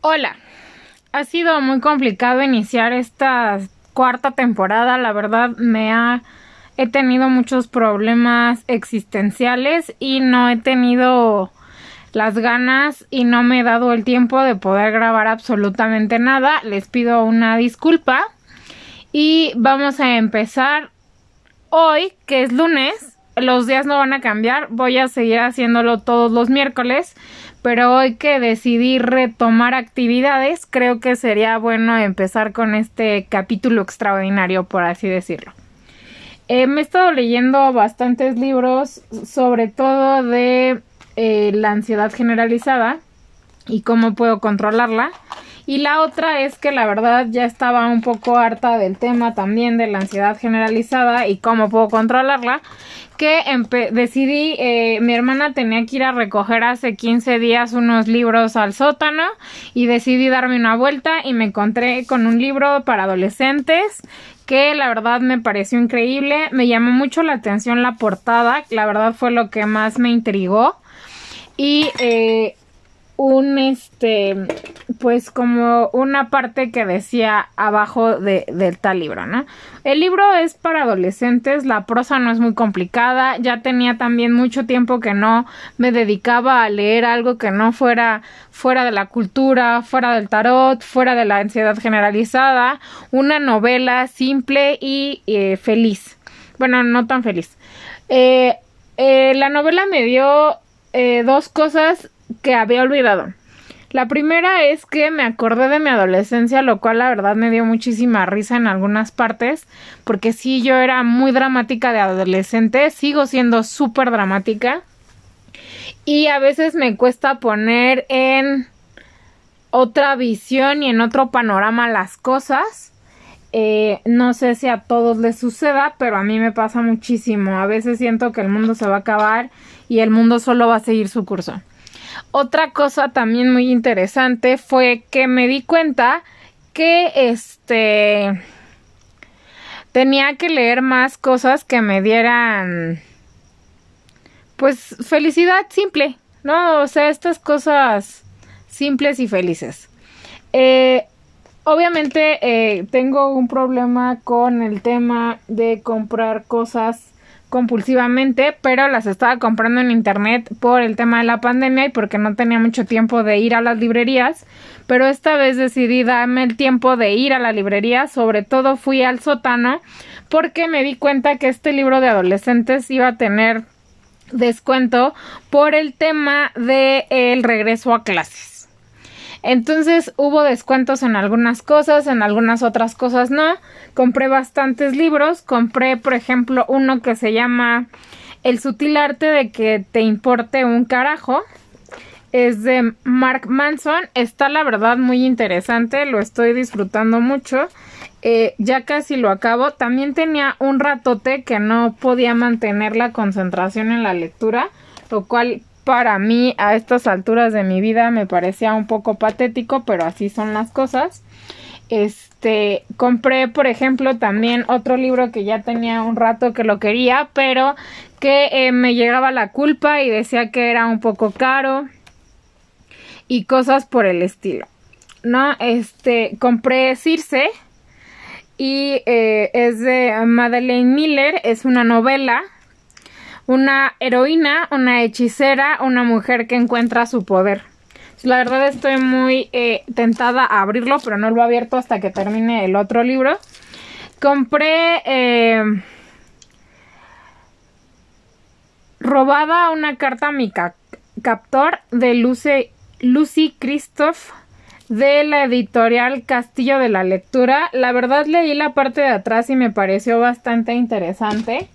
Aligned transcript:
Hola, 0.00 0.36
ha 1.12 1.24
sido 1.24 1.60
muy 1.60 1.80
complicado 1.80 2.42
iniciar 2.42 2.92
esta 2.92 3.58
cuarta 3.94 4.30
temporada, 4.30 4.96
la 4.96 5.12
verdad 5.12 5.50
me 5.56 5.92
ha 5.92 6.22
he 6.78 6.86
tenido 6.86 7.28
muchos 7.28 7.66
problemas 7.66 8.62
existenciales 8.68 9.94
y 9.98 10.20
no 10.20 10.48
he 10.48 10.56
tenido 10.56 11.50
las 12.12 12.38
ganas 12.38 13.04
y 13.10 13.24
no 13.24 13.42
me 13.42 13.60
he 13.60 13.62
dado 13.64 13.92
el 13.92 14.04
tiempo 14.04 14.40
de 14.40 14.54
poder 14.54 14.92
grabar 14.92 15.26
absolutamente 15.26 16.20
nada. 16.20 16.62
Les 16.62 16.86
pido 16.86 17.24
una 17.24 17.56
disculpa. 17.56 18.22
Y 19.12 19.52
vamos 19.56 19.98
a 19.98 20.16
empezar 20.16 20.90
hoy, 21.70 22.12
que 22.26 22.44
es 22.44 22.52
lunes. 22.52 23.18
Los 23.34 23.66
días 23.66 23.86
no 23.86 23.98
van 23.98 24.12
a 24.12 24.20
cambiar, 24.20 24.68
voy 24.70 24.98
a 24.98 25.08
seguir 25.08 25.38
haciéndolo 25.38 26.00
todos 26.00 26.32
los 26.32 26.50
miércoles, 26.50 27.14
pero 27.68 27.94
hoy 27.94 28.14
que 28.14 28.40
decidí 28.40 28.98
retomar 28.98 29.74
actividades, 29.74 30.64
creo 30.64 31.00
que 31.00 31.16
sería 31.16 31.58
bueno 31.58 31.98
empezar 31.98 32.54
con 32.54 32.74
este 32.74 33.26
capítulo 33.28 33.82
extraordinario, 33.82 34.64
por 34.64 34.84
así 34.84 35.06
decirlo. 35.06 35.52
Eh, 36.48 36.66
me 36.66 36.80
he 36.80 36.82
estado 36.82 37.12
leyendo 37.12 37.74
bastantes 37.74 38.38
libros, 38.38 39.02
sobre 39.26 39.68
todo 39.68 40.22
de 40.22 40.80
eh, 41.16 41.50
la 41.52 41.72
ansiedad 41.72 42.10
generalizada 42.10 43.00
y 43.66 43.82
cómo 43.82 44.14
puedo 44.14 44.40
controlarla. 44.40 45.10
Y 45.68 45.76
la 45.76 46.00
otra 46.00 46.40
es 46.40 46.56
que 46.56 46.72
la 46.72 46.86
verdad 46.86 47.26
ya 47.28 47.44
estaba 47.44 47.88
un 47.88 48.00
poco 48.00 48.38
harta 48.38 48.78
del 48.78 48.96
tema 48.96 49.34
también 49.34 49.76
de 49.76 49.86
la 49.86 49.98
ansiedad 49.98 50.38
generalizada 50.38 51.26
y 51.26 51.36
cómo 51.36 51.68
puedo 51.68 51.90
controlarla. 51.90 52.62
Que 53.18 53.42
decidí, 53.92 54.56
eh, 54.58 54.98
mi 55.02 55.12
hermana 55.12 55.52
tenía 55.52 55.84
que 55.84 55.96
ir 55.96 56.04
a 56.04 56.12
recoger 56.12 56.64
hace 56.64 56.96
15 56.96 57.38
días 57.38 57.74
unos 57.74 58.08
libros 58.08 58.56
al 58.56 58.72
sótano 58.72 59.24
y 59.74 59.84
decidí 59.84 60.30
darme 60.30 60.56
una 60.56 60.74
vuelta 60.74 61.16
y 61.22 61.34
me 61.34 61.44
encontré 61.44 62.06
con 62.06 62.26
un 62.26 62.38
libro 62.38 62.84
para 62.86 63.04
adolescentes 63.04 64.00
que 64.46 64.74
la 64.74 64.88
verdad 64.88 65.20
me 65.20 65.38
pareció 65.38 65.78
increíble. 65.78 66.48
Me 66.50 66.66
llamó 66.66 66.92
mucho 66.92 67.22
la 67.22 67.34
atención 67.34 67.82
la 67.82 67.96
portada, 67.96 68.64
la 68.70 68.86
verdad 68.86 69.12
fue 69.12 69.32
lo 69.32 69.50
que 69.50 69.66
más 69.66 69.98
me 69.98 70.08
intrigó. 70.08 70.76
Y 71.58 71.90
eh, 71.98 72.54
un 73.18 73.58
este 73.58 74.36
pues 75.00 75.32
como 75.32 75.90
una 75.92 76.30
parte 76.30 76.70
que 76.70 76.86
decía 76.86 77.48
abajo 77.56 78.20
de, 78.20 78.44
del 78.46 78.78
tal 78.78 79.00
libro, 79.00 79.26
¿no? 79.26 79.44
El 79.82 79.98
libro 79.98 80.34
es 80.34 80.54
para 80.54 80.84
adolescentes, 80.84 81.66
la 81.66 81.84
prosa 81.84 82.20
no 82.20 82.30
es 82.30 82.38
muy 82.38 82.54
complicada, 82.54 83.36
ya 83.38 83.60
tenía 83.60 83.98
también 83.98 84.32
mucho 84.32 84.66
tiempo 84.66 85.00
que 85.00 85.14
no 85.14 85.46
me 85.78 85.90
dedicaba 85.90 86.62
a 86.62 86.70
leer 86.70 87.04
algo 87.04 87.38
que 87.38 87.50
no 87.50 87.72
fuera 87.72 88.22
fuera 88.52 88.84
de 88.84 88.92
la 88.92 89.06
cultura, 89.06 89.82
fuera 89.82 90.14
del 90.14 90.28
tarot, 90.28 90.80
fuera 90.82 91.16
de 91.16 91.24
la 91.24 91.38
ansiedad 91.38 91.76
generalizada, 91.76 92.78
una 93.10 93.40
novela 93.40 94.06
simple 94.06 94.78
y 94.80 95.22
eh, 95.26 95.56
feliz. 95.56 96.16
Bueno, 96.58 96.84
no 96.84 97.08
tan 97.08 97.24
feliz. 97.24 97.56
Eh, 98.08 98.54
eh, 98.96 99.32
la 99.34 99.48
novela 99.48 99.86
me 99.86 100.04
dio 100.04 100.56
dos 101.24 101.48
cosas 101.48 102.10
que 102.42 102.54
había 102.54 102.82
olvidado. 102.82 103.32
La 103.90 104.06
primera 104.06 104.64
es 104.64 104.84
que 104.84 105.10
me 105.10 105.22
acordé 105.22 105.68
de 105.68 105.80
mi 105.80 105.88
adolescencia, 105.88 106.60
lo 106.60 106.78
cual 106.78 106.98
la 106.98 107.08
verdad 107.08 107.36
me 107.36 107.50
dio 107.50 107.64
muchísima 107.64 108.26
risa 108.26 108.56
en 108.56 108.66
algunas 108.66 109.12
partes, 109.12 109.66
porque 110.04 110.34
sí, 110.34 110.62
yo 110.62 110.76
era 110.76 111.02
muy 111.02 111.32
dramática 111.32 111.92
de 111.92 112.00
adolescente, 112.00 112.90
sigo 112.90 113.26
siendo 113.26 113.62
súper 113.62 114.10
dramática, 114.10 114.82
y 116.04 116.26
a 116.26 116.38
veces 116.38 116.74
me 116.74 116.96
cuesta 116.96 117.40
poner 117.40 118.04
en 118.10 118.66
otra 119.70 120.16
visión 120.16 120.82
y 120.82 120.90
en 120.90 121.00
otro 121.00 121.30
panorama 121.30 121.88
las 121.88 122.16
cosas. 122.16 122.92
Eh, 123.52 124.00
no 124.04 124.34
sé 124.34 124.54
si 124.54 124.68
a 124.68 124.80
todos 124.80 125.16
les 125.18 125.38
suceda, 125.38 125.94
pero 125.98 126.16
a 126.16 126.24
mí 126.24 126.38
me 126.38 126.52
pasa 126.52 126.82
muchísimo. 126.82 127.58
A 127.58 127.66
veces 127.66 127.98
siento 127.98 128.32
que 128.32 128.42
el 128.42 128.48
mundo 128.48 128.74
se 128.74 128.86
va 128.86 128.96
a 128.96 129.00
acabar 129.00 129.50
y 129.88 130.00
el 130.00 130.10
mundo 130.10 130.38
solo 130.38 130.68
va 130.68 130.76
a 130.76 130.80
seguir 130.80 131.08
su 131.08 131.24
curso. 131.24 131.60
Otra 132.30 132.72
cosa 132.72 133.08
también 133.12 133.52
muy 133.52 133.70
interesante 133.70 134.58
fue 134.58 135.04
que 135.10 135.26
me 135.26 135.48
di 135.48 135.62
cuenta 135.62 136.22
que 136.72 137.12
este 137.14 138.40
tenía 139.92 140.36
que 140.36 140.48
leer 140.48 140.82
más 140.82 141.18
cosas 141.18 141.64
que 141.64 141.80
me 141.80 142.02
dieran 142.02 143.00
pues 144.56 144.96
felicidad 145.06 145.66
simple, 145.70 146.18
¿no? 146.42 146.82
O 146.82 146.86
sea, 146.88 147.08
estas 147.08 147.38
cosas 147.38 148.24
simples 148.68 149.20
y 149.20 149.28
felices. 149.28 149.88
Eh, 150.52 151.06
obviamente 151.64 152.38
eh, 152.42 152.84
tengo 152.90 153.28
un 153.30 153.48
problema 153.48 154.20
con 154.24 154.62
el 154.62 154.82
tema 154.82 155.38
de 155.48 155.80
comprar 155.82 156.44
cosas 156.44 157.12
compulsivamente, 157.48 158.56
pero 158.60 158.88
las 158.88 159.06
estaba 159.06 159.38
comprando 159.38 159.80
en 159.80 159.90
internet 159.90 160.48
por 160.60 160.82
el 160.82 160.96
tema 160.96 161.18
de 161.18 161.24
la 161.24 161.40
pandemia 161.40 161.86
y 161.86 161.88
porque 161.90 162.18
no 162.18 162.34
tenía 162.34 162.58
mucho 162.58 162.84
tiempo 162.84 163.22
de 163.22 163.38
ir 163.38 163.54
a 163.54 163.60
las 163.60 163.78
librerías, 163.78 164.46
pero 164.86 165.06
esta 165.06 165.36
vez 165.36 165.56
decidí 165.56 166.02
darme 166.02 166.42
el 166.42 166.56
tiempo 166.56 166.96
de 166.96 167.14
ir 167.14 167.32
a 167.32 167.38
la 167.38 167.52
librería, 167.52 168.06
sobre 168.06 168.42
todo 168.42 168.76
fui 168.76 169.02
al 169.02 169.20
sótano 169.20 169.80
porque 170.28 170.68
me 170.68 170.82
di 170.82 170.96
cuenta 170.96 171.36
que 171.36 171.48
este 171.48 171.72
libro 171.72 172.00
de 172.00 172.08
adolescentes 172.08 172.90
iba 172.90 173.08
a 173.08 173.16
tener 173.16 173.62
descuento 174.32 175.14
por 175.50 175.74
el 175.74 175.94
tema 175.94 176.52
de 176.54 177.06
el 177.10 177.42
regreso 177.42 177.94
a 177.94 178.04
clases. 178.04 178.57
Entonces 179.42 180.12
hubo 180.16 180.42
descuentos 180.42 181.02
en 181.02 181.16
algunas 181.16 181.62
cosas, 181.62 182.06
en 182.06 182.22
algunas 182.22 182.62
otras 182.62 182.94
cosas 182.94 183.30
no. 183.30 183.54
Compré 183.94 184.28
bastantes 184.28 184.96
libros. 184.96 185.42
Compré, 185.42 185.96
por 185.96 186.14
ejemplo, 186.14 186.64
uno 186.68 187.00
que 187.00 187.16
se 187.16 187.32
llama 187.32 187.86
El 188.42 188.58
sutil 188.58 188.96
arte 188.96 189.26
de 189.26 189.50
que 189.50 189.84
te 189.90 190.00
importe 190.00 190.64
un 190.64 190.84
carajo. 190.84 191.42
Es 192.32 192.62
de 192.62 192.92
Mark 193.04 193.48
Manson. 193.48 194.08
Está 194.14 194.48
la 194.48 194.64
verdad 194.64 194.98
muy 194.98 195.24
interesante. 195.24 196.04
Lo 196.04 196.18
estoy 196.18 196.52
disfrutando 196.52 197.20
mucho. 197.20 197.68
Eh, 198.20 198.54
ya 198.58 198.84
casi 198.84 199.16
lo 199.16 199.30
acabo. 199.30 199.70
También 199.70 200.14
tenía 200.14 200.56
un 200.58 200.80
ratote 200.80 201.44
que 201.44 201.60
no 201.60 201.94
podía 201.98 202.34
mantener 202.34 202.96
la 202.96 203.12
concentración 203.12 203.92
en 203.92 204.02
la 204.02 204.14
lectura. 204.14 204.68
Lo 205.10 205.24
cual 205.24 205.62
para 205.88 206.18
mí 206.18 206.54
a 206.58 206.74
estas 206.74 207.06
alturas 207.06 207.54
de 207.54 207.64
mi 207.64 207.80
vida 207.80 208.10
me 208.10 208.26
parecía 208.26 208.74
un 208.74 208.86
poco 208.86 209.14
patético, 209.14 209.84
pero 209.86 210.04
así 210.04 210.28
son 210.28 210.52
las 210.52 210.70
cosas. 210.70 211.24
Este, 211.88 212.84
compré, 212.98 213.48
por 213.48 213.66
ejemplo, 213.66 214.18
también 214.18 214.66
otro 214.68 214.98
libro 214.98 215.32
que 215.32 215.44
ya 215.44 215.62
tenía 215.62 216.02
un 216.02 216.16
rato 216.16 216.52
que 216.52 216.62
lo 216.62 216.78
quería, 216.78 217.30
pero 217.32 217.74
que 218.20 218.50
eh, 218.52 218.70
me 218.70 218.96
llegaba 218.96 219.30
la 219.30 219.50
culpa 219.50 220.02
y 220.02 220.10
decía 220.10 220.50
que 220.50 220.70
era 220.70 220.88
un 220.88 221.00
poco 221.00 221.30
caro 221.30 221.88
y 223.26 223.44
cosas 223.44 223.86
por 223.86 224.04
el 224.04 224.20
estilo. 224.20 224.66
¿No? 225.22 225.56
Este, 225.58 226.36
compré 226.38 226.96
Circe 226.96 227.48
y 228.58 229.00
eh, 229.06 229.50
es 229.54 229.80
de 229.80 230.12
Madeleine 230.26 230.94
Miller, 230.94 231.40
es 231.44 231.64
una 231.64 231.82
novela 231.82 232.42
una 233.48 233.94
heroína, 233.98 234.68
una 234.70 235.02
hechicera, 235.02 235.78
una 235.80 236.02
mujer 236.04 236.46
que 236.46 236.54
encuentra 236.54 237.06
su 237.06 237.24
poder. 237.24 237.62
La 238.22 238.36
verdad 238.36 238.68
estoy 238.68 238.98
muy 238.98 239.48
eh, 239.52 239.84
tentada 239.94 240.44
a 240.44 240.60
abrirlo, 240.60 240.98
pero 241.02 241.16
no 241.16 241.30
lo 241.30 241.40
he 241.40 241.44
abierto 241.44 241.78
hasta 241.78 241.98
que 241.98 242.10
termine 242.10 242.66
el 242.66 242.76
otro 242.76 243.02
libro. 243.02 243.38
Compré 244.20 245.02
eh, 245.06 245.62
robada 249.00 249.70
una 249.70 249.96
carta 249.96 250.28
a 250.28 250.32
mi 250.32 250.52
captor 251.22 251.78
de 251.90 252.14
Lucy, 252.14 252.68
Lucy 253.00 253.56
Christoph 253.58 254.30
de 254.90 255.24
la 255.24 255.44
editorial 255.44 256.26
Castillo 256.26 256.78
de 256.78 256.90
la 256.90 257.02
Lectura. 257.02 257.70
La 257.72 257.92
verdad 257.92 258.26
leí 258.26 258.52
la 258.52 258.74
parte 258.74 259.00
de 259.00 259.08
atrás 259.08 259.48
y 259.48 259.56
me 259.56 259.70
pareció 259.70 260.20
bastante 260.20 260.74
interesante. 260.74 261.70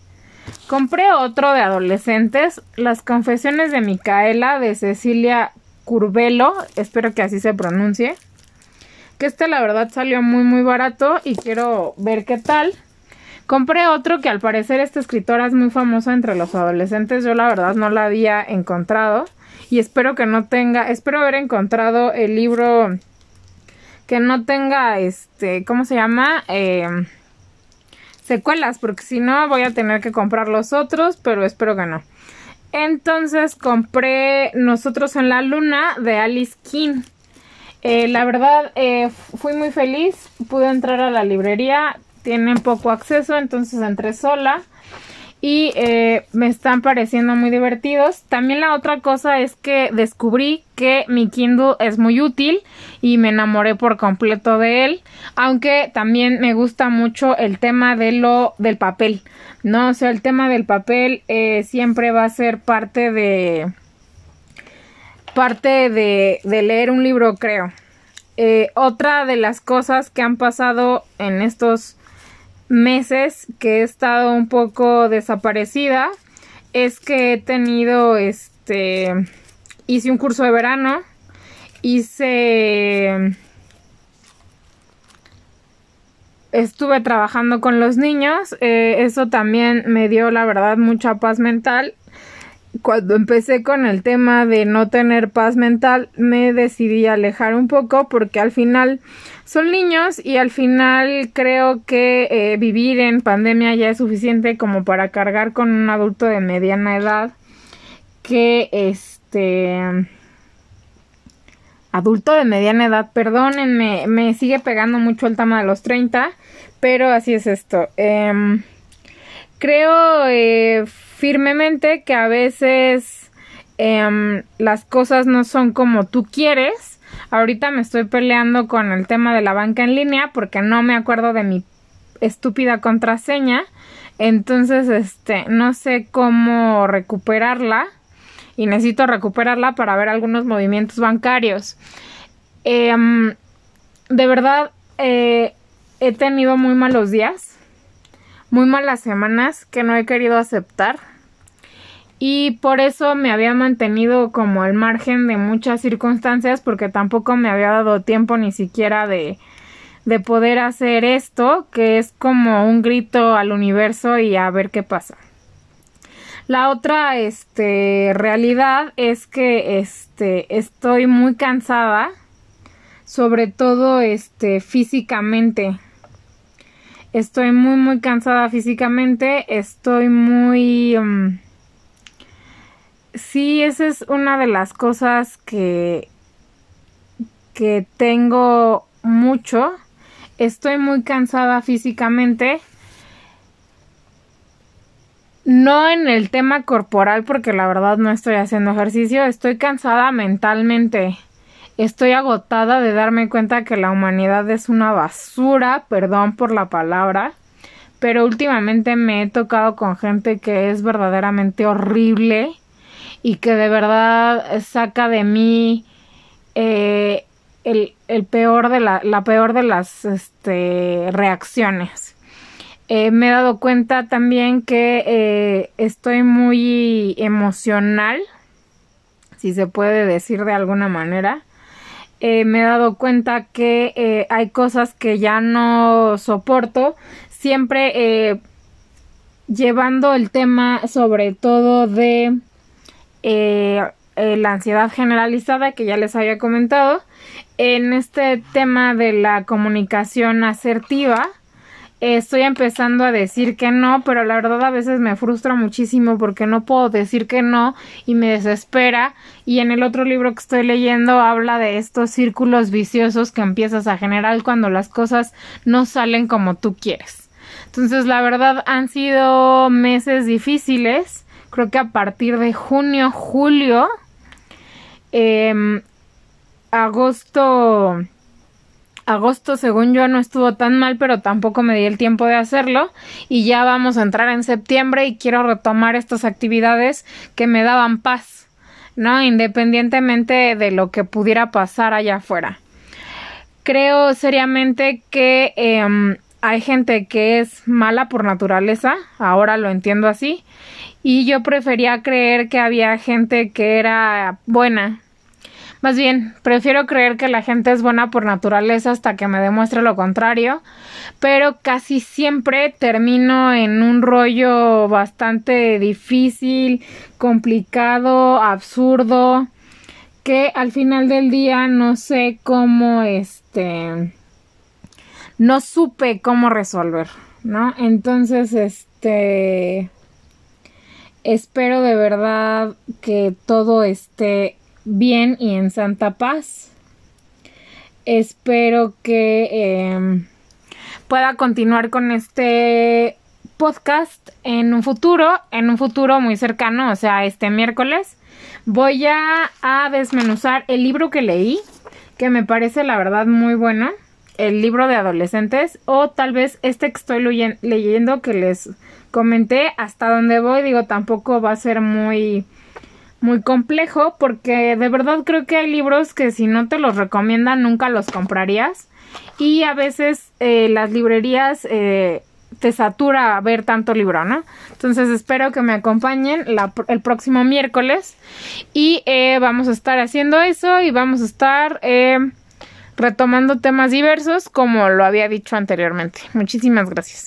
Compré 0.67 1.11
otro 1.11 1.51
de 1.51 1.61
adolescentes, 1.61 2.61
Las 2.77 3.01
confesiones 3.01 3.71
de 3.71 3.81
Micaela 3.81 4.59
de 4.59 4.75
Cecilia 4.75 5.51
Curvelo, 5.83 6.53
espero 6.75 7.13
que 7.13 7.21
así 7.21 7.39
se 7.39 7.53
pronuncie. 7.53 8.15
Que 9.17 9.25
este 9.25 9.47
la 9.47 9.61
verdad 9.61 9.89
salió 9.91 10.21
muy 10.21 10.43
muy 10.43 10.63
barato 10.63 11.19
y 11.23 11.35
quiero 11.35 11.93
ver 11.97 12.25
qué 12.25 12.37
tal. 12.37 12.73
Compré 13.45 13.87
otro 13.87 14.21
que 14.21 14.29
al 14.29 14.39
parecer 14.39 14.79
esta 14.79 15.01
escritora 15.01 15.45
es 15.45 15.53
muy 15.53 15.69
famosa 15.69 16.13
entre 16.13 16.33
los 16.35 16.55
adolescentes, 16.55 17.25
yo 17.25 17.33
la 17.33 17.49
verdad 17.49 17.75
no 17.75 17.89
la 17.89 18.05
había 18.05 18.41
encontrado 18.41 19.25
y 19.69 19.79
espero 19.79 20.15
que 20.15 20.25
no 20.25 20.45
tenga, 20.45 20.89
espero 20.89 21.19
haber 21.19 21.35
encontrado 21.35 22.13
el 22.13 22.35
libro 22.35 22.97
que 24.07 24.19
no 24.21 24.45
tenga 24.45 24.99
este, 24.99 25.65
¿cómo 25.65 25.83
se 25.83 25.95
llama? 25.95 26.43
Eh, 26.47 26.87
secuelas, 28.23 28.79
porque 28.79 29.03
si 29.03 29.19
no 29.19 29.47
voy 29.47 29.63
a 29.63 29.73
tener 29.73 30.01
que 30.01 30.11
comprar 30.11 30.47
los 30.47 30.73
otros, 30.73 31.17
pero 31.17 31.45
espero 31.45 31.75
que 31.75 31.85
no. 31.85 32.03
Entonces 32.71 33.55
compré 33.55 34.51
Nosotros 34.55 35.15
en 35.15 35.29
la 35.29 35.41
Luna 35.41 35.95
de 36.01 36.17
Alice 36.17 36.55
King. 36.69 37.01
Eh, 37.83 38.07
la 38.07 38.25
verdad, 38.25 38.71
eh, 38.75 39.09
fui 39.37 39.53
muy 39.53 39.71
feliz, 39.71 40.29
pude 40.49 40.67
entrar 40.69 41.01
a 41.01 41.11
la 41.11 41.23
librería, 41.23 41.97
tienen 42.23 42.59
poco 42.59 42.91
acceso, 42.91 43.37
entonces 43.37 43.81
entré 43.81 44.13
sola 44.13 44.61
y 45.45 45.73
eh, 45.75 46.25
me 46.31 46.47
están 46.47 46.81
pareciendo 46.81 47.35
muy 47.35 47.49
divertidos. 47.49 48.21
También 48.29 48.61
la 48.61 48.73
otra 48.73 49.01
cosa 49.01 49.41
es 49.41 49.57
que 49.57 49.89
descubrí 49.91 50.63
que 50.75 51.03
mi 51.09 51.27
Kindle 51.27 51.75
es 51.81 51.97
muy 51.97 52.21
útil 52.21 52.61
y 53.01 53.17
me 53.17 53.27
enamoré 53.27 53.75
por 53.75 53.97
completo 53.97 54.57
de 54.57 54.85
él, 54.85 55.01
aunque 55.35 55.91
también 55.93 56.39
me 56.39 56.53
gusta 56.53 56.87
mucho 56.87 57.35
el 57.35 57.59
tema 57.59 57.97
de 57.97 58.13
lo 58.13 58.53
del 58.57 58.77
papel, 58.77 59.21
no, 59.63 59.89
o 59.89 59.93
sea, 59.93 60.11
el 60.11 60.21
tema 60.21 60.47
del 60.47 60.63
papel 60.63 61.23
eh, 61.27 61.63
siempre 61.63 62.11
va 62.11 62.23
a 62.23 62.29
ser 62.29 62.59
parte 62.59 63.11
de 63.11 63.67
parte 65.33 65.89
de, 65.89 66.39
de 66.45 66.61
leer 66.61 66.89
un 66.89 67.03
libro, 67.03 67.35
creo. 67.35 67.73
Eh, 68.37 68.69
otra 68.75 69.25
de 69.25 69.35
las 69.35 69.59
cosas 69.59 70.09
que 70.09 70.21
han 70.21 70.37
pasado 70.37 71.03
en 71.19 71.41
estos 71.41 71.97
meses 72.73 73.45
que 73.59 73.79
he 73.79 73.83
estado 73.83 74.33
un 74.33 74.49
poco 74.49 75.07
desaparecida 75.07 76.09
es 76.73 76.99
que 76.99 77.33
he 77.33 77.37
tenido 77.37 78.17
este 78.17 79.13
hice 79.85 80.09
un 80.09 80.17
curso 80.17 80.43
de 80.43 80.49
verano 80.49 81.01
hice 81.83 83.35
estuve 86.51 86.99
trabajando 87.01 87.61
con 87.61 87.79
los 87.79 87.97
niños 87.97 88.55
eh, 88.59 89.03
eso 89.03 89.29
también 89.29 89.83
me 89.85 90.09
dio 90.09 90.31
la 90.31 90.43
verdad 90.43 90.75
mucha 90.75 91.19
paz 91.19 91.37
mental 91.37 91.93
cuando 92.81 93.15
empecé 93.15 93.63
con 93.63 93.85
el 93.85 94.01
tema 94.01 94.45
de 94.45 94.65
no 94.65 94.89
tener 94.89 95.29
paz 95.29 95.55
mental, 95.55 96.09
me 96.17 96.53
decidí 96.53 97.05
alejar 97.05 97.55
un 97.55 97.67
poco 97.67 98.09
porque 98.09 98.39
al 98.39 98.51
final 98.51 98.99
son 99.45 99.71
niños 99.71 100.23
y 100.23 100.37
al 100.37 100.49
final 100.49 101.29
creo 101.33 101.83
que 101.85 102.27
eh, 102.31 102.57
vivir 102.57 102.99
en 102.99 103.21
pandemia 103.21 103.75
ya 103.75 103.89
es 103.89 103.97
suficiente 103.97 104.57
como 104.57 104.83
para 104.83 105.09
cargar 105.09 105.53
con 105.53 105.71
un 105.71 105.89
adulto 105.89 106.25
de 106.25 106.39
mediana 106.39 106.97
edad 106.97 107.31
que 108.23 108.69
este 108.71 110.07
adulto 111.91 112.33
de 112.33 112.45
mediana 112.45 112.85
edad, 112.85 113.11
perdónenme, 113.13 114.07
me 114.07 114.33
sigue 114.33 114.59
pegando 114.59 114.97
mucho 114.97 115.27
el 115.27 115.37
tema 115.37 115.59
de 115.59 115.67
los 115.67 115.83
30, 115.83 116.31
pero 116.79 117.09
así 117.09 117.35
es 117.35 117.45
esto. 117.45 117.87
Em, 117.97 118.63
creo 119.59 120.25
eh, 120.27 120.85
firmemente 121.15 122.03
que 122.03 122.13
a 122.13 122.27
veces 122.27 123.31
em, 123.77 124.43
las 124.57 124.85
cosas 124.85 125.25
no 125.25 125.43
son 125.43 125.71
como 125.71 126.05
tú 126.05 126.25
quieres. 126.25 126.99
Ahorita 127.31 127.71
me 127.71 127.81
estoy 127.81 128.05
peleando 128.05 128.67
con 128.67 128.91
el 128.91 129.07
tema 129.07 129.35
de 129.35 129.41
la 129.41 129.53
banca 129.53 129.83
en 129.83 129.95
línea 129.95 130.31
porque 130.33 130.61
no 130.61 130.83
me 130.83 130.95
acuerdo 130.95 131.33
de 131.33 131.43
mi 131.43 131.63
estúpida 132.21 132.81
contraseña. 132.81 133.63
Entonces, 134.19 134.89
este, 134.89 135.45
no 135.47 135.73
sé 135.73 136.07
cómo 136.09 136.87
recuperarla 136.87 137.85
y 138.55 138.67
necesito 138.67 139.07
recuperarla 139.07 139.73
para 139.73 139.95
ver 139.95 140.09
algunos 140.09 140.45
movimientos 140.45 140.99
bancarios. 140.99 141.77
Em, 142.63 143.35
de 144.09 144.27
verdad, 144.27 144.71
eh, 144.97 145.53
he 145.99 146.11
tenido 146.11 146.57
muy 146.57 146.75
malos 146.75 147.11
días, 147.11 147.57
muy 148.53 148.67
malas 148.67 148.99
semanas 148.99 149.65
que 149.65 149.81
no 149.81 149.95
he 149.95 150.05
querido 150.05 150.37
aceptar 150.37 150.99
y 152.19 152.59
por 152.61 152.81
eso 152.81 153.15
me 153.15 153.31
había 153.31 153.55
mantenido 153.55 154.31
como 154.31 154.61
al 154.61 154.75
margen 154.75 155.25
de 155.25 155.37
muchas 155.37 155.81
circunstancias 155.81 156.61
porque 156.61 156.87
tampoco 156.87 157.35
me 157.35 157.49
había 157.49 157.71
dado 157.71 158.03
tiempo 158.03 158.37
ni 158.37 158.51
siquiera 158.51 159.07
de, 159.07 159.39
de 160.05 160.19
poder 160.19 160.59
hacer 160.59 161.03
esto 161.03 161.65
que 161.71 161.97
es 161.97 162.13
como 162.19 162.69
un 162.69 162.83
grito 162.83 163.35
al 163.35 163.51
universo 163.51 164.19
y 164.19 164.35
a 164.35 164.51
ver 164.51 164.69
qué 164.69 164.83
pasa. 164.83 165.17
La 166.45 166.69
otra 166.69 167.17
este 167.17 168.11
realidad 168.13 168.93
es 168.97 169.25
que 169.25 169.79
este 169.79 170.55
estoy 170.55 171.07
muy 171.07 171.33
cansada 171.33 172.11
sobre 173.03 173.47
todo 173.47 173.99
este 173.99 174.59
físicamente 174.59 175.79
estoy 177.13 177.51
muy 177.51 177.77
muy 177.77 177.99
cansada 177.99 178.49
físicamente 178.49 179.45
estoy 179.57 180.09
muy 180.09 180.97
mm, 180.97 181.37
sí, 183.13 183.61
esa 183.63 183.87
es 183.87 184.03
una 184.07 184.37
de 184.37 184.47
las 184.47 184.73
cosas 184.73 185.37
que, 185.37 186.09
que 187.53 187.85
tengo 187.97 188.87
mucho. 189.01 189.73
Estoy 190.37 190.77
muy 190.77 191.03
cansada 191.03 191.61
físicamente. 191.61 192.59
No 195.45 195.89
en 195.89 196.07
el 196.07 196.29
tema 196.29 196.63
corporal, 196.63 197.23
porque 197.23 197.53
la 197.53 197.67
verdad 197.67 197.97
no 197.97 198.11
estoy 198.11 198.35
haciendo 198.35 198.71
ejercicio. 198.71 199.23
Estoy 199.25 199.57
cansada 199.57 200.11
mentalmente. 200.11 201.17
Estoy 201.77 202.11
agotada 202.11 202.81
de 202.81 202.93
darme 202.93 203.29
cuenta 203.29 203.63
que 203.63 203.77
la 203.77 203.89
humanidad 203.89 204.49
es 204.51 204.69
una 204.69 204.91
basura, 204.91 205.85
perdón 205.89 206.35
por 206.35 206.51
la 206.51 206.69
palabra. 206.69 207.33
Pero 207.99 208.25
últimamente 208.25 208.95
me 208.95 209.23
he 209.23 209.29
tocado 209.29 209.75
con 209.75 209.97
gente 209.97 210.37
que 210.37 210.69
es 210.69 210.83
verdaderamente 210.83 211.65
horrible 211.65 212.51
y 213.23 213.37
que 213.37 213.55
de 213.55 213.69
verdad 213.69 214.61
saca 214.61 215.07
de 215.07 215.23
mí 215.23 215.85
eh, 216.53 217.25
el, 217.63 218.25
peor 218.29 218.69
de 218.69 218.79
la, 218.79 219.23
peor 219.23 219.53
de 219.53 219.63
las 219.63 220.05
este, 220.05 221.07
reacciones. 221.11 222.15
Eh, 222.89 223.09
me 223.09 223.29
he 223.29 223.31
dado 223.31 223.59
cuenta 223.59 224.07
también 224.09 224.61
que 224.61 225.03
eh, 225.07 225.71
estoy 225.77 226.21
muy 226.21 227.15
emocional, 227.17 228.19
si 229.37 229.53
se 229.53 229.65
puede 229.65 230.05
decir 230.05 230.43
de 230.45 230.53
alguna 230.53 230.89
manera. 230.89 231.41
Me 232.23 232.61
he 232.61 232.63
dado 232.63 232.95
cuenta 232.95 233.45
que 233.45 234.25
hay 234.29 234.49
cosas 234.49 234.93
que 234.93 235.19
ya 235.19 235.41
no 235.41 236.17
soporto, 236.17 236.95
siempre 237.29 238.39
llevando 239.47 240.13
el 240.13 240.29
tema 240.31 240.87
sobre 240.87 241.33
todo 241.33 241.87
de 241.87 242.37
eh, 243.23 243.81
eh, 244.15 244.37
la 244.37 244.53
ansiedad 244.53 244.91
generalizada 244.91 245.71
que 245.71 245.85
ya 245.85 245.97
les 245.97 246.15
había 246.15 246.37
comentado. 246.37 247.01
En 247.57 247.93
este 247.93 248.43
tema 248.53 248.95
de 248.95 249.13
la 249.13 249.43
comunicación 249.45 250.43
asertiva, 250.43 251.27
estoy 252.11 252.41
empezando 252.41 253.03
a 253.03 253.11
decir 253.11 253.55
que 253.55 253.71
no, 253.71 254.03
pero 254.03 254.23
la 254.23 254.35
verdad 254.35 254.63
a 254.63 254.69
veces 254.69 254.99
me 254.99 255.15
frustra 255.15 255.55
muchísimo 255.55 256.17
porque 256.17 256.47
no 256.47 256.65
puedo 256.65 256.89
decir 256.89 257.27
que 257.27 257.41
no 257.41 257.75
y 258.05 258.15
me 258.15 258.29
desespera. 258.29 259.13
Y 259.45 259.59
en 259.59 259.71
el 259.71 259.83
otro 259.83 260.03
libro 260.03 260.33
que 260.33 260.39
estoy 260.39 260.63
leyendo 260.63 261.19
habla 261.19 261.59
de 261.59 261.77
estos 261.77 262.09
círculos 262.11 262.71
viciosos 262.71 263.31
que 263.31 263.41
empiezas 263.41 263.87
a 263.87 263.97
generar 263.97 264.43
cuando 264.43 264.69
las 264.69 264.89
cosas 264.89 265.33
no 265.65 265.85
salen 265.85 266.27
como 266.27 266.55
tú 266.55 266.75
quieres. 266.75 267.29
Entonces, 267.65 268.05
la 268.05 268.21
verdad 268.21 268.63
han 268.67 268.87
sido 268.87 269.69
meses 269.69 270.25
difíciles 270.25 271.23
creo 271.53 271.69
que 271.69 271.77
a 271.77 271.91
partir 271.91 272.39
de 272.39 272.51
junio, 272.51 273.11
julio, 273.11 273.87
em, 275.11 275.83
agosto, 276.71 278.03
agosto 279.05 279.57
según 279.57 279.93
yo 279.93 280.07
no 280.07 280.19
estuvo 280.19 280.55
tan 280.55 280.77
mal, 280.79 280.97
pero 280.97 281.21
tampoco 281.21 281.63
me 281.63 281.75
di 281.75 281.85
el 281.85 281.97
tiempo 281.97 282.25
de 282.25 282.35
hacerlo 282.35 282.91
y 283.29 283.45
ya 283.45 283.63
vamos 283.63 283.97
a 283.97 284.03
entrar 284.03 284.29
en 284.29 284.43
septiembre 284.43 285.05
y 285.05 285.17
quiero 285.17 285.43
retomar 285.43 285.95
estas 285.95 286.25
actividades 286.25 287.05
que 287.35 287.47
me 287.47 287.63
daban 287.63 287.99
paz, 287.99 288.47
¿no? 288.95 289.21
Independientemente 289.21 290.55
de 290.55 290.71
lo 290.71 290.91
que 290.91 291.03
pudiera 291.03 291.51
pasar 291.51 291.93
allá 291.93 292.17
afuera. 292.17 292.59
Creo 293.63 294.13
seriamente 294.13 295.01
que 295.09 295.53
em, 295.55 296.17
hay 296.41 296.59
gente 296.59 297.05
que 297.05 297.39
es 297.39 297.65
mala 297.65 298.09
por 298.09 298.25
naturaleza, 298.25 298.95
ahora 299.17 299.55
lo 299.55 299.69
entiendo 299.69 300.09
así, 300.09 300.43
y 301.01 301.25
yo 301.25 301.43
prefería 301.43 302.01
creer 302.01 302.49
que 302.49 302.59
había 302.59 302.97
gente 302.97 303.51
que 303.51 303.79
era 303.79 304.39
buena. 304.45 304.99
Más 305.83 305.97
bien, 305.97 306.33
prefiero 306.43 306.85
creer 306.85 307.17
que 307.17 307.27
la 307.27 307.41
gente 307.41 307.69
es 307.69 307.81
buena 307.81 308.09
por 308.09 308.23
naturaleza 308.23 308.91
hasta 308.91 309.17
que 309.17 309.27
me 309.27 309.41
demuestre 309.41 309.81
lo 309.81 309.97
contrario, 309.97 310.63
pero 311.19 311.57
casi 311.61 311.99
siempre 311.99 312.73
termino 312.79 313.53
en 313.53 313.83
un 313.83 314.01
rollo 314.01 314.87
bastante 314.87 315.79
difícil, 315.79 316.85
complicado, 317.17 318.41
absurdo, 318.41 319.47
que 320.23 320.53
al 320.55 320.71
final 320.71 321.09
del 321.09 321.29
día 321.29 321.67
no 321.67 321.97
sé 321.97 322.39
cómo 322.43 323.03
este 323.03 324.13
no 325.37 325.59
supe 325.59 326.21
cómo 326.21 326.49
resolver, 326.49 327.09
¿no? 327.43 327.73
Entonces, 327.77 328.53
este 328.53 329.89
Espero 331.25 331.81
de 331.81 331.95
verdad 331.95 332.75
que 333.01 333.33
todo 333.45 333.83
esté 333.83 334.57
bien 334.85 335.37
y 335.39 335.55
en 335.55 335.71
santa 335.71 336.11
paz. 336.11 336.69
espero 338.05 338.93
que 339.01 339.91
em, 339.93 340.27
pueda 341.07 341.35
continuar 341.35 341.89
con 341.89 342.11
este 342.11 343.17
podcast 343.57 344.29
en 344.43 344.73
un 344.73 344.83
futuro, 344.83 345.39
en 345.51 345.69
un 345.69 345.77
futuro 345.77 346.19
muy 346.19 346.35
cercano, 346.35 346.91
o 346.91 346.95
sea, 346.95 347.23
este 347.23 347.49
miércoles. 347.49 348.17
Voy 348.65 349.05
a, 349.05 349.49
desmenuzar 349.91 350.65
el 350.67 350.83
libro 350.83 351.09
que 351.09 351.21
leí, 351.21 351.59
que 352.17 352.29
me 352.29 352.43
parece 352.43 352.83
la 352.83 352.97
verdad 352.97 353.25
muy 353.25 353.55
bueno, 353.55 353.89
el 354.37 354.61
libro 354.61 354.87
de 354.87 354.95
adolescentes, 354.95 355.79
o 355.85 356.09
tal 356.09 356.33
vez 356.33 356.59
este 356.61 356.91
que 356.91 356.97
estoy 356.97 357.23
leyendo 357.61 358.21
que 358.21 358.33
les 358.33 358.69
comenté 359.11 359.71
hasta 359.77 360.09
donde 360.09 360.39
voy, 360.39 360.61
digo, 360.61 360.85
tampoco 360.85 361.39
va 361.39 361.51
a 361.51 361.55
ser 361.55 361.79
muy 361.81 362.45
muy 363.23 363.41
complejo 363.41 364.17
porque 364.19 364.75
de 364.75 364.89
verdad 364.89 365.19
creo 365.23 365.45
que 365.45 365.55
hay 365.55 365.71
libros 365.71 366.13
que 366.13 366.31
si 366.31 366.45
no 366.45 366.67
te 366.67 366.77
los 366.77 366.97
recomiendan 366.97 367.63
nunca 367.63 367.87
los 367.87 368.07
comprarías 368.07 368.89
y 369.39 369.63
a 369.63 369.73
veces 369.73 370.29
eh, 370.41 370.67
las 370.67 370.91
librerías 370.91 371.65
eh, 371.71 372.21
te 372.59 372.73
satura 372.73 373.39
ver 373.39 373.63
tanto 373.63 373.93
libro, 373.93 374.25
¿no? 374.25 374.43
Entonces 374.73 375.07
espero 375.07 375.53
que 375.53 375.61
me 375.61 375.71
acompañen 375.71 376.45
el 376.89 377.01
próximo 377.01 377.45
miércoles 377.45 378.17
y 378.73 379.03
eh, 379.05 379.39
vamos 379.39 379.69
a 379.69 379.71
estar 379.71 379.99
haciendo 379.99 380.41
eso 380.41 380.81
y 380.81 380.91
vamos 380.91 381.21
a 381.21 381.25
estar 381.25 381.79
retomando 382.97 383.59
temas 383.59 383.91
diversos 383.91 384.49
como 384.49 384.89
lo 384.89 385.05
había 385.05 385.29
dicho 385.29 385.55
anteriormente. 385.55 386.19
Muchísimas 386.33 386.89
gracias. 386.89 387.21